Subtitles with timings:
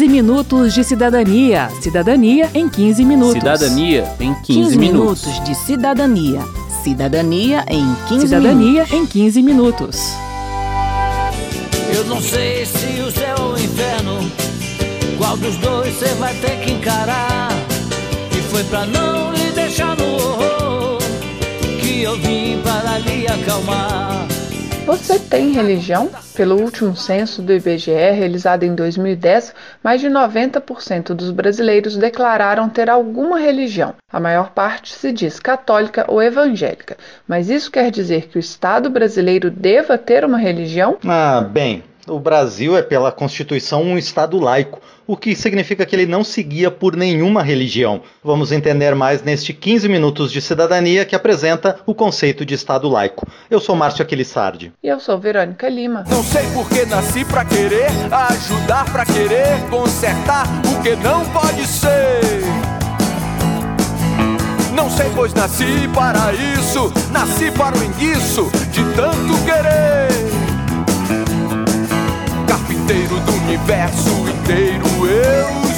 [0.00, 1.68] 15 minutos de cidadania.
[1.78, 3.34] Cidadania em 15 minutos.
[3.34, 5.26] Cidadania em 15, 15 minutos.
[5.26, 6.40] minutos de cidadania.
[6.82, 8.92] Cidadania em 15 Cidadania minutos.
[8.94, 10.00] em 15 minutos.
[11.94, 14.30] Eu não sei se o céu ou o inferno,
[15.18, 17.50] qual dos dois você vai ter que encarar.
[18.32, 20.98] E foi pra não lhe deixar no horror
[21.78, 24.29] que eu vim para lhe acalmar.
[24.90, 26.10] Você tem religião?
[26.34, 32.90] Pelo último censo do IBGE, realizado em 2010, mais de 90% dos brasileiros declararam ter
[32.90, 33.94] alguma religião.
[34.12, 36.96] A maior parte se diz católica ou evangélica.
[37.28, 40.98] Mas isso quer dizer que o Estado brasileiro deva ter uma religião?
[41.06, 46.06] Ah, bem, o Brasil é, pela Constituição, um Estado laico, o que significa que ele
[46.06, 48.02] não seguia por nenhuma religião.
[48.22, 53.26] Vamos entender mais neste 15 Minutos de Cidadania que apresenta o conceito de Estado laico.
[53.50, 54.72] Eu sou Márcio Aquilissardi.
[54.82, 56.04] E eu sou Verônica Lima.
[56.08, 57.90] Não sei por que nasci pra querer,
[58.30, 62.20] ajudar pra querer, consertar o que não pode ser.
[64.74, 70.09] Não sei, pois nasci para isso, nasci para o enguiço de tanto querer
[72.90, 75.06] carpinteiro do universo inteiro.
[75.06, 75.69] Eu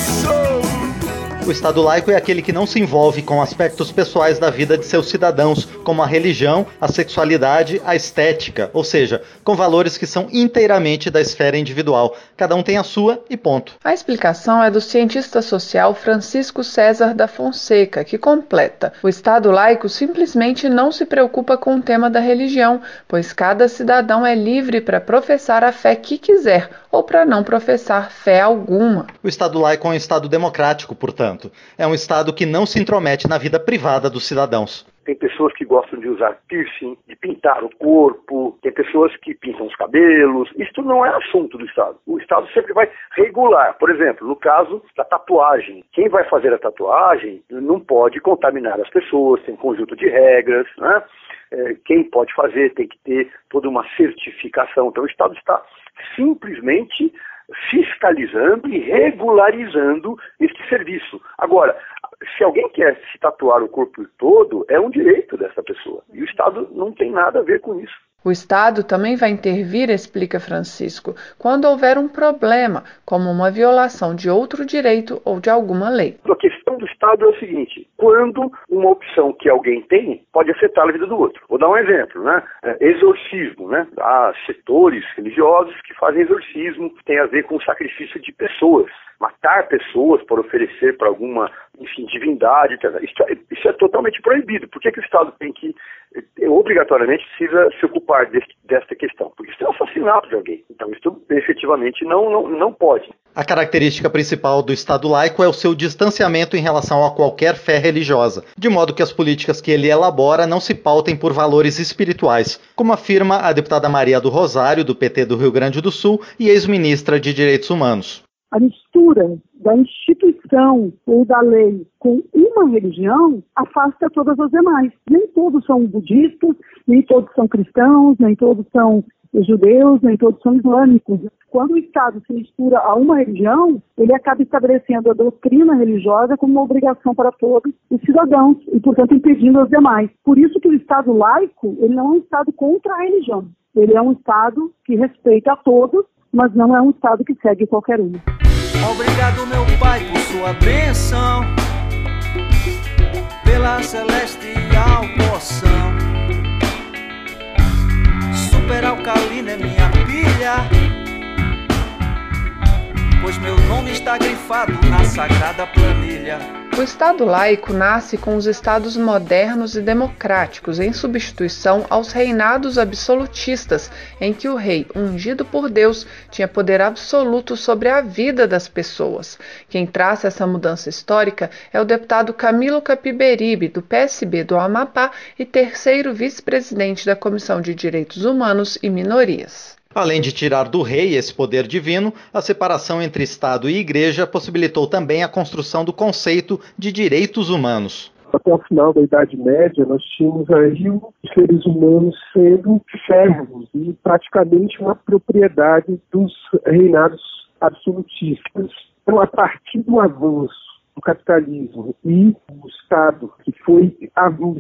[1.47, 4.87] o Estado laico é aquele que não se envolve com aspectos pessoais da vida de
[4.87, 10.29] seus cidadãos, como a religião, a sexualidade, a estética, ou seja, com valores que são
[10.33, 12.17] inteiramente da esfera individual.
[12.37, 13.75] Cada um tem a sua e ponto.
[13.83, 19.89] A explicação é do cientista social Francisco César da Fonseca, que completa: o Estado laico
[19.89, 25.01] simplesmente não se preocupa com o tema da religião, pois cada cidadão é livre para
[25.01, 29.07] professar a fé que quiser ou para não professar fé alguma.
[29.23, 31.32] O Estado laico é um Estado democrático, portanto
[31.79, 34.87] é um Estado que não se intromete na vida privada dos cidadãos.
[35.05, 39.67] Tem pessoas que gostam de usar piercing, de pintar o corpo, tem pessoas que pintam
[39.67, 40.49] os cabelos.
[40.57, 41.97] Isso não é assunto do Estado.
[42.07, 43.77] O Estado sempre vai regular.
[43.79, 45.85] Por exemplo, no caso da tatuagem.
[45.93, 50.67] Quem vai fazer a tatuagem não pode contaminar as pessoas, tem um conjunto de regras,
[50.79, 51.03] né?
[51.51, 54.89] É, quem pode fazer tem que ter toda uma certificação.
[54.89, 55.63] Então o Estado está
[56.17, 57.13] simplesmente
[57.71, 61.21] fiscalizando e regularizando este serviço.
[61.39, 61.77] Agora,
[62.37, 66.03] se alguém quer se tatuar o corpo todo, é um direito dessa pessoa.
[66.13, 68.12] E o Estado não tem nada a ver com isso.
[68.25, 74.31] O Estado também vai intervir, explica Francisco, quando houver um problema, como uma violação de
[74.31, 76.17] outro direito ou de alguma lei.
[76.25, 80.89] A questão do Estado é o seguinte: quando uma opção que alguém tem pode afetar
[80.89, 81.43] a vida do outro.
[81.49, 82.43] Vou dar um exemplo, né?
[82.63, 83.87] É, exorcismo, né?
[83.99, 88.91] Há setores religiosos que fazem exorcismo, que tem a ver com o sacrifício de pessoas
[89.23, 94.69] matar pessoas para oferecer para alguma, enfim, divindade, isso é, isso é, totalmente proibido.
[94.69, 95.75] Por que, que o Estado tem que,
[96.15, 99.33] eh, obrigatoriamente, precisa se ocupar deste, desta questão?
[99.37, 100.65] Porque isso é um assassinato de alguém.
[100.71, 103.11] Então, isso efetivamente não, não, não pode.
[103.35, 107.79] A característica principal do Estado laico é o seu distanciamento em relação a qualquer fé
[107.79, 112.61] religiosa, de modo que as políticas que ele elabora não se pautem por valores espirituais,
[112.77, 116.51] como afirma a deputada Maria do Rosário, do PT do Rio Grande do Sul e
[116.51, 124.11] ex-ministra de Direitos Humanos a mistura da instituição ou da lei com uma religião afasta
[124.11, 124.93] todas as demais.
[125.09, 126.55] Nem todos são budistas,
[126.87, 129.03] nem todos são cristãos, nem todos são
[129.41, 131.21] judeus, nem todos são islâmicos.
[131.49, 136.53] Quando o Estado se mistura a uma religião, ele acaba estabelecendo a doutrina religiosa como
[136.53, 140.11] uma obrigação para todos os cidadãos e, portanto, impedindo as demais.
[140.25, 143.47] Por isso que o Estado laico, ele não é um Estado contra a religião.
[143.75, 147.67] Ele é um Estado que respeita a todos, mas não é um Estado que segue
[147.67, 148.13] qualquer um.
[148.91, 151.45] Obrigado, meu Pai, por sua bênção,
[153.45, 155.93] pela celestial poção.
[158.51, 160.69] Super alcalina é minha pilha,
[163.21, 166.62] pois meu nome está grifado na sagrada planilha.
[166.75, 173.91] O Estado laico nasce com os Estados modernos e democráticos, em substituição aos reinados absolutistas,
[174.19, 179.39] em que o rei, ungido por Deus, tinha poder absoluto sobre a vida das pessoas.
[179.69, 185.45] Quem traça essa mudança histórica é o deputado Camilo Capiberibe, do PSB do Amapá e
[185.45, 189.82] terceiro vice-presidente da Comissão de Direitos Humanos e Minorias.
[189.95, 194.87] Além de tirar do rei esse poder divino, a separação entre Estado e Igreja possibilitou
[194.87, 198.13] também a construção do conceito de direitos humanos.
[198.33, 203.93] Até o final da Idade Média, nós tínhamos aí os seres humanos sendo servos e
[204.03, 206.33] praticamente uma propriedade dos
[206.67, 207.21] reinados
[207.61, 208.71] absolutistas.
[209.03, 213.97] Então, a partir do avanço do capitalismo e o Estado, que foi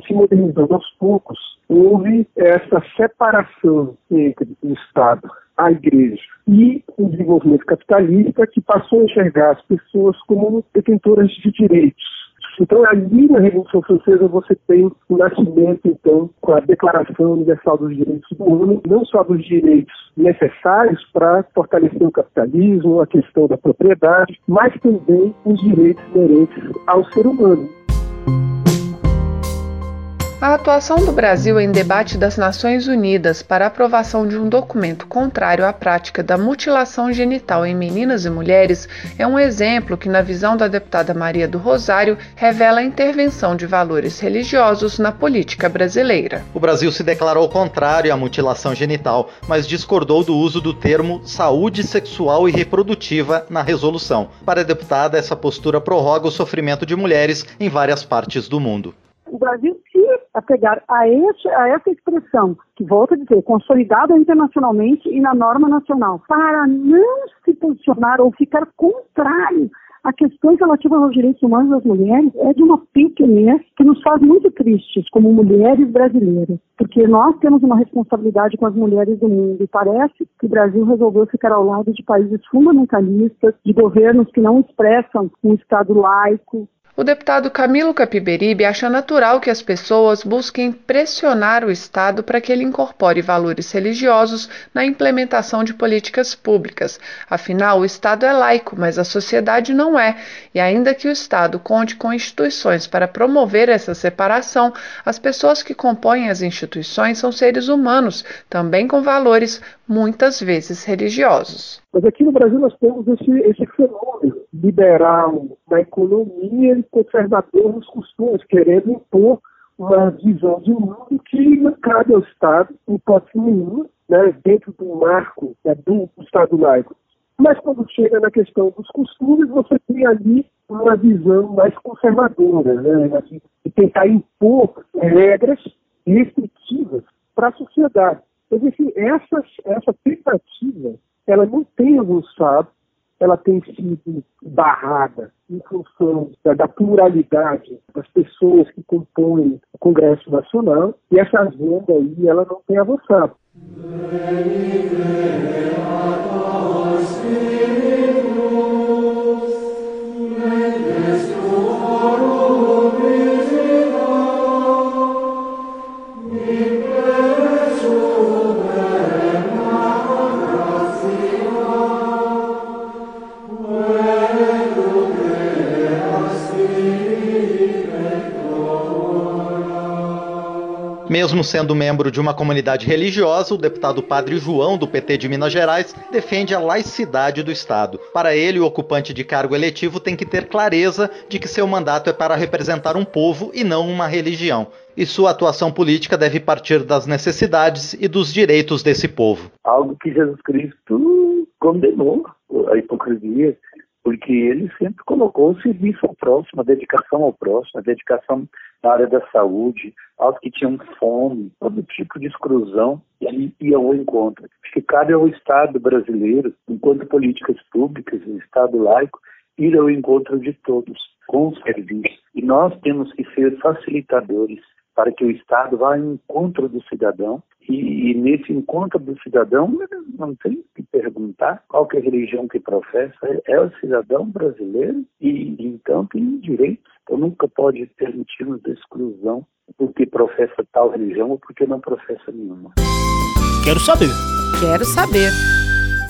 [0.06, 1.38] se modernizando aos poucos,
[1.69, 6.23] houve essa separação entre o Estado à igreja.
[6.49, 12.21] E um desenvolvimento capitalista que passou a enxergar as pessoas como detentoras de direitos
[12.60, 17.96] então, ali na Revolução Francesa, você tem o nascimento, então, com a Declaração Universal dos
[17.96, 23.56] Direitos do Homem, não só dos direitos necessários para fortalecer o capitalismo, a questão da
[23.56, 27.69] propriedade, mas também os direitos inerentes ao ser humano.
[30.43, 35.65] A atuação do Brasil em debate das Nações Unidas para aprovação de um documento contrário
[35.65, 40.56] à prática da mutilação genital em meninas e mulheres é um exemplo que, na visão
[40.56, 46.43] da deputada Maria do Rosário, revela a intervenção de valores religiosos na política brasileira.
[46.53, 51.85] O Brasil se declarou contrário à mutilação genital, mas discordou do uso do termo saúde
[51.85, 54.31] sexual e reprodutiva na resolução.
[54.44, 58.93] Para a deputada, essa postura prorroga o sofrimento de mulheres em várias partes do mundo
[59.32, 65.20] o Brasil se apegar a, a essa expressão, que volto a dizer, consolidada internacionalmente e
[65.20, 69.70] na norma nacional, para não se posicionar ou ficar contrário
[70.05, 74.20] a questões relativas aos direitos humanos das mulheres é de uma pequenez que nos faz
[74.20, 79.62] muito tristes como mulheres brasileiras, porque nós temos uma responsabilidade com as mulheres do mundo
[79.62, 84.40] e parece que o Brasil resolveu ficar ao lado de países fundamentalistas, de governos que
[84.40, 90.71] não expressam um Estado laico, o deputado Camilo Capiberibe acha natural que as pessoas busquem
[90.71, 97.00] pressionar o Estado para que ele incorpore valores religiosos na implementação de políticas públicas.
[97.31, 100.19] Afinal, o Estado é laico, mas a sociedade não é.
[100.55, 105.75] E ainda que o Estado conte com instituições para promover essa separação, as pessoas que
[105.75, 109.62] compõem as instituições são seres humanos, também com valores
[109.93, 111.83] muitas vezes religiosos.
[111.93, 117.87] Mas aqui no Brasil nós temos esse, esse fenômeno liberal na economia e conservador nos
[117.87, 119.41] costumes, querendo impor
[119.79, 124.97] uma visão de mundo que não cabe ao Estado, em hipótese nenhuma, né, dentro do
[124.97, 126.97] marco né, do Estado laico.
[127.39, 133.17] Mas quando chega na questão dos costumes, você tem ali uma visão mais conservadora, né,
[133.17, 135.59] assim, de tentar impor regras
[136.06, 137.03] restritivas
[137.35, 138.21] para a sociedade.
[138.52, 140.94] Mas, enfim, essa, essa tentativa,
[141.26, 142.69] ela não tem avançado,
[143.19, 150.31] ela tem sido barrada em função da, da, pluralidade das pessoas que compõem o Congresso
[150.31, 153.34] Nacional, e essa agenda aí, ela não tem avançado.
[181.12, 185.53] Mesmo sendo membro de uma comunidade religiosa, o deputado Padre João, do PT de Minas
[185.53, 188.00] Gerais, defende a laicidade do Estado.
[188.14, 192.09] Para ele, o ocupante de cargo eletivo tem que ter clareza de que seu mandato
[192.09, 194.69] é para representar um povo e não uma religião.
[194.97, 199.53] E sua atuação política deve partir das necessidades e dos direitos desse povo.
[199.65, 202.25] Algo que Jesus Cristo condenou
[202.73, 203.55] a hipocrisia
[204.03, 208.49] porque ele sempre colocou o serviço ao próximo, a dedicação ao próximo, a dedicação
[208.82, 213.76] na área da saúde, aos que tinham fome, todo tipo de exclusão, e ele ia
[213.76, 214.44] ao encontro.
[214.64, 219.20] Acho que cabe ao Estado brasileiro, enquanto políticas públicas, o Estado laico,
[219.58, 222.19] ir ao encontro de todos, com serviço.
[222.34, 224.60] E nós temos que ser facilitadores
[224.94, 229.72] para que o Estado vá ao encontro do cidadão e, e, nesse encontro do cidadão
[230.19, 230.62] não tem
[230.93, 236.39] perguntar qual que é a religião que professa, é, o cidadão brasileiro e então tem
[236.39, 236.93] direitos.
[237.03, 239.44] Então nunca pode permitir-nos exclusão
[239.77, 242.70] porque professa tal religião ou porque não professa nenhuma.
[243.65, 244.11] Quero saber.
[244.61, 245.31] Quero saber.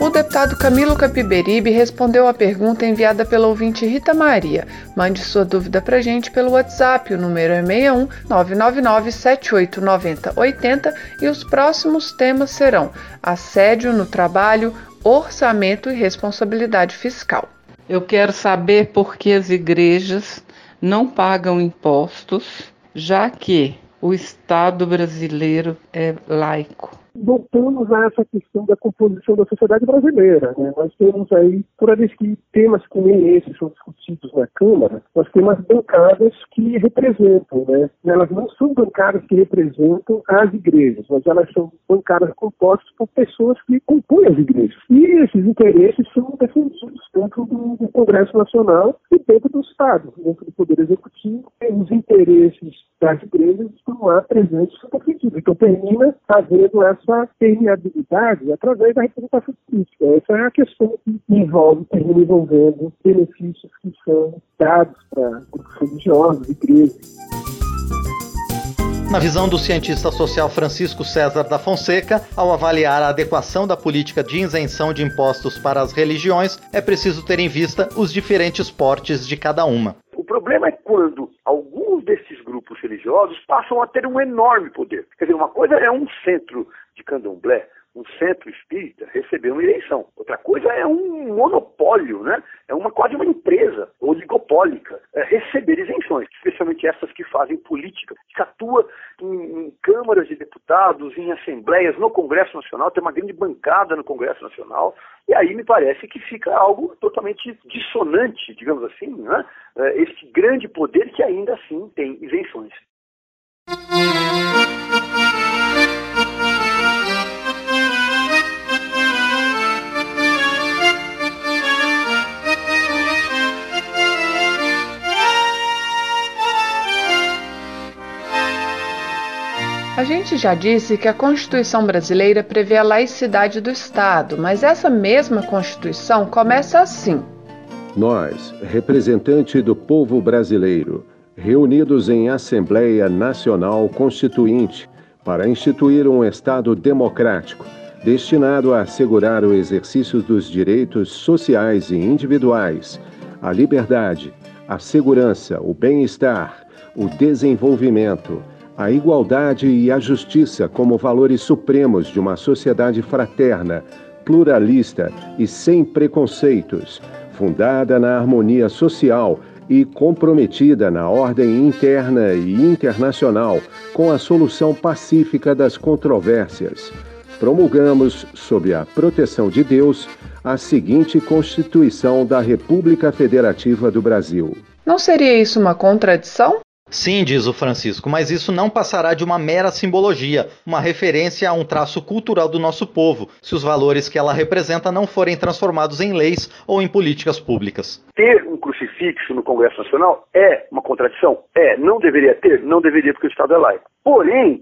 [0.01, 4.67] O deputado Camilo Capiberibe respondeu à pergunta enviada pela ouvinte Rita Maria.
[4.97, 11.29] Mande sua dúvida para gente pelo WhatsApp, o número é 61 999 7890 80 e
[11.29, 12.91] os próximos temas serão
[13.23, 17.49] assédio no trabalho, orçamento e responsabilidade fiscal.
[17.89, 20.43] Eu quero saber por que as igrejas
[20.81, 28.77] não pagam impostos, já que o Estado brasileiro é laico voltamos a essa questão da
[28.77, 30.55] composição da sociedade brasileira.
[30.57, 30.73] Né?
[30.77, 35.59] Nós temos aí, toda vez que temas como esses são discutidos na Câmara, nós temos
[35.67, 37.91] bancadas que representam, né?
[38.05, 43.61] Elas não são bancadas que representam as igrejas, mas elas são bancadas compostas por pessoas
[43.63, 44.77] que compõem as igrejas.
[44.91, 50.53] E esses interesses são defendidos dentro do, Congresso Nacional e dentro do Estado, dentro do
[50.53, 51.53] Poder Executivo.
[51.71, 55.39] Os interesses das igrejas não há presente super sentido.
[55.39, 57.02] Então termina fazendo essa
[57.39, 60.05] permeabilidade através da representação política.
[60.07, 66.49] Essa é a questão que envolve, termina envolvendo benefícios que são dados para grupos religiosos,
[66.49, 67.19] igrejas.
[69.13, 74.25] Na visão do cientista social Francisco César da Fonseca, ao avaliar a adequação da política
[74.25, 79.29] de isenção de impostos para as religiões, é preciso ter em vista os diferentes portes
[79.29, 79.97] de cada uma.
[80.17, 85.07] O problema é quando alguns desses grupos religiosos passam a ter um enorme poder.
[85.19, 86.67] Quer dizer, uma coisa é um centro
[87.03, 90.07] de candomblé, um centro espírita receber uma eleição.
[90.17, 92.43] Outra coisa é um monopólio, né?
[92.67, 98.41] É uma quase uma empresa oligopólica é receber isenções, especialmente essas que fazem política, que
[98.41, 98.89] atua
[99.21, 104.05] em, em, câmaras de deputados, em assembleias, no Congresso Nacional, tem uma grande bancada no
[104.05, 104.95] Congresso Nacional,
[105.29, 109.45] e aí me parece que fica algo totalmente dissonante, digamos assim, né?
[109.77, 112.73] É, este grande poder que ainda assim tem isenções.
[130.13, 135.43] Gente já disse que a Constituição brasileira prevê a laicidade do Estado, mas essa mesma
[135.43, 137.23] Constituição começa assim:
[137.97, 144.87] Nós, representante do povo brasileiro, reunidos em Assembleia Nacional Constituinte,
[145.25, 147.65] para instituir um Estado democrático,
[148.05, 153.01] destinado a assegurar o exercício dos direitos sociais e individuais,
[153.41, 154.31] a liberdade,
[154.69, 158.43] a segurança, o bem-estar, o desenvolvimento
[158.77, 163.85] a igualdade e a justiça como valores supremos de uma sociedade fraterna,
[164.25, 167.01] pluralista e sem preconceitos,
[167.33, 173.61] fundada na harmonia social e comprometida na ordem interna e internacional
[173.95, 176.93] com a solução pacífica das controvérsias.
[177.39, 180.09] Promulgamos, sob a proteção de Deus,
[180.45, 184.57] a seguinte Constituição da República Federativa do Brasil.
[184.87, 186.61] Não seria isso uma contradição?
[186.93, 191.53] Sim, diz o Francisco, mas isso não passará de uma mera simbologia, uma referência a
[191.55, 196.03] um traço cultural do nosso povo, se os valores que ela representa não forem transformados
[196.03, 198.05] em leis ou em políticas públicas.
[198.15, 201.39] Ter um crucifixo no Congresso Nacional é uma contradição?
[201.57, 201.79] É.
[201.79, 202.63] Não deveria ter?
[202.63, 203.91] Não deveria, porque o Estado é laico.
[204.05, 204.61] Porém,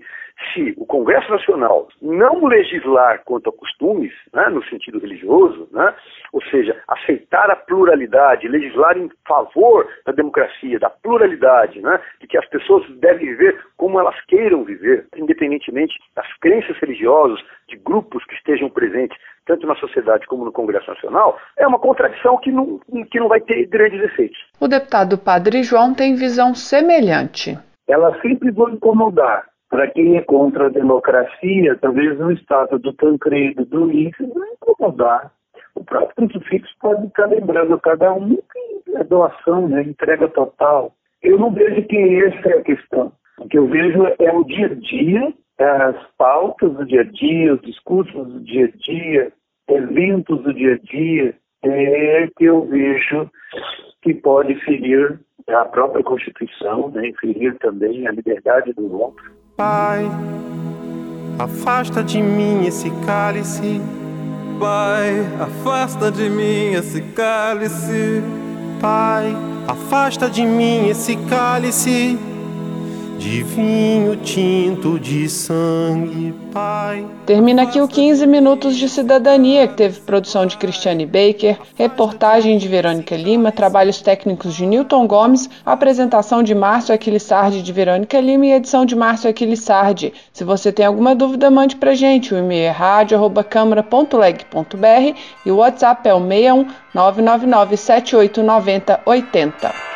[0.52, 5.94] se o Congresso Nacional não legislar quanto a costumes, né, no sentido religioso, né,
[6.32, 12.38] ou seja, aceitar a pluralidade, legislar em favor da democracia, da pluralidade, né, de que
[12.38, 18.35] as pessoas devem viver como elas queiram viver, independentemente das crenças religiosas, de grupos que
[18.35, 19.16] estejam presentes,
[19.47, 22.80] tanto na sociedade como no Congresso Nacional, é uma contradição que não,
[23.11, 24.38] que não vai ter grandes efeitos.
[24.61, 27.59] O deputado Padre João tem visão semelhante.
[27.88, 33.65] Elas sempre vão incomodar para quem é contra a democracia, talvez no estado do Tancredo,
[33.65, 35.33] do Ulisses, não incomodar.
[35.77, 40.93] O próprio crucifixo pode estar lembrando a cada um que é doação, né, entrega total.
[41.23, 43.12] Eu não vejo que essa é a questão.
[43.39, 47.55] O que eu vejo é o dia a dia, as pautas do dia a dia,
[47.55, 49.33] os discursos do dia a dia,
[49.69, 53.31] eventos do dia a dia, é que eu vejo
[54.03, 59.39] que pode ferir a própria Constituição, né, ferir também a liberdade do outro.
[59.61, 60.11] Pai,
[61.38, 63.79] afasta de mim esse cálice.
[64.59, 68.23] Pai, afasta de mim esse cálice.
[68.81, 69.37] Pai,
[69.69, 72.19] afasta de mim esse cálice
[73.21, 77.07] de vinho tinto de sangue, Pai.
[77.27, 82.67] Termina aqui o 15 Minutos de Cidadania, que teve produção de Cristiane Baker, reportagem de
[82.67, 88.53] Verônica Lima, trabalhos técnicos de Newton Gomes, apresentação de Márcio Aquilissardi de Verônica Lima e
[88.53, 90.15] edição de Márcio Aquilissardi.
[90.33, 92.33] Se você tem alguma dúvida, mande pra gente.
[92.33, 99.89] O e-mail é rádio.câmara.leg.br e o WhatsApp é o 61 999 7890 80.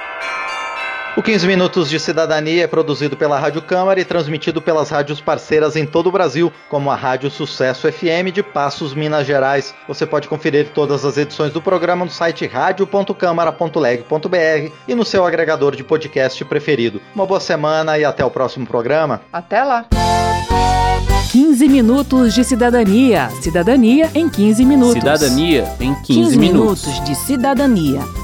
[1.17, 5.77] O 15 Minutos de Cidadania é produzido pela Rádio Câmara e transmitido pelas rádios parceiras
[5.77, 9.73] em todo o Brasil, como a Rádio Sucesso FM de Passos, Minas Gerais.
[9.87, 15.77] Você pode conferir todas as edições do programa no site radio.câmara.leg.br e no seu agregador
[15.77, 17.01] de podcast preferido.
[17.15, 19.21] Uma boa semana e até o próximo programa.
[19.33, 19.87] Até lá!
[21.31, 23.31] 15 minutos de cidadania.
[23.41, 24.95] Cidadania em 15 minutos.
[24.95, 26.87] Cidadania em 15, 15 minutos.
[26.87, 28.24] minutos de cidadania.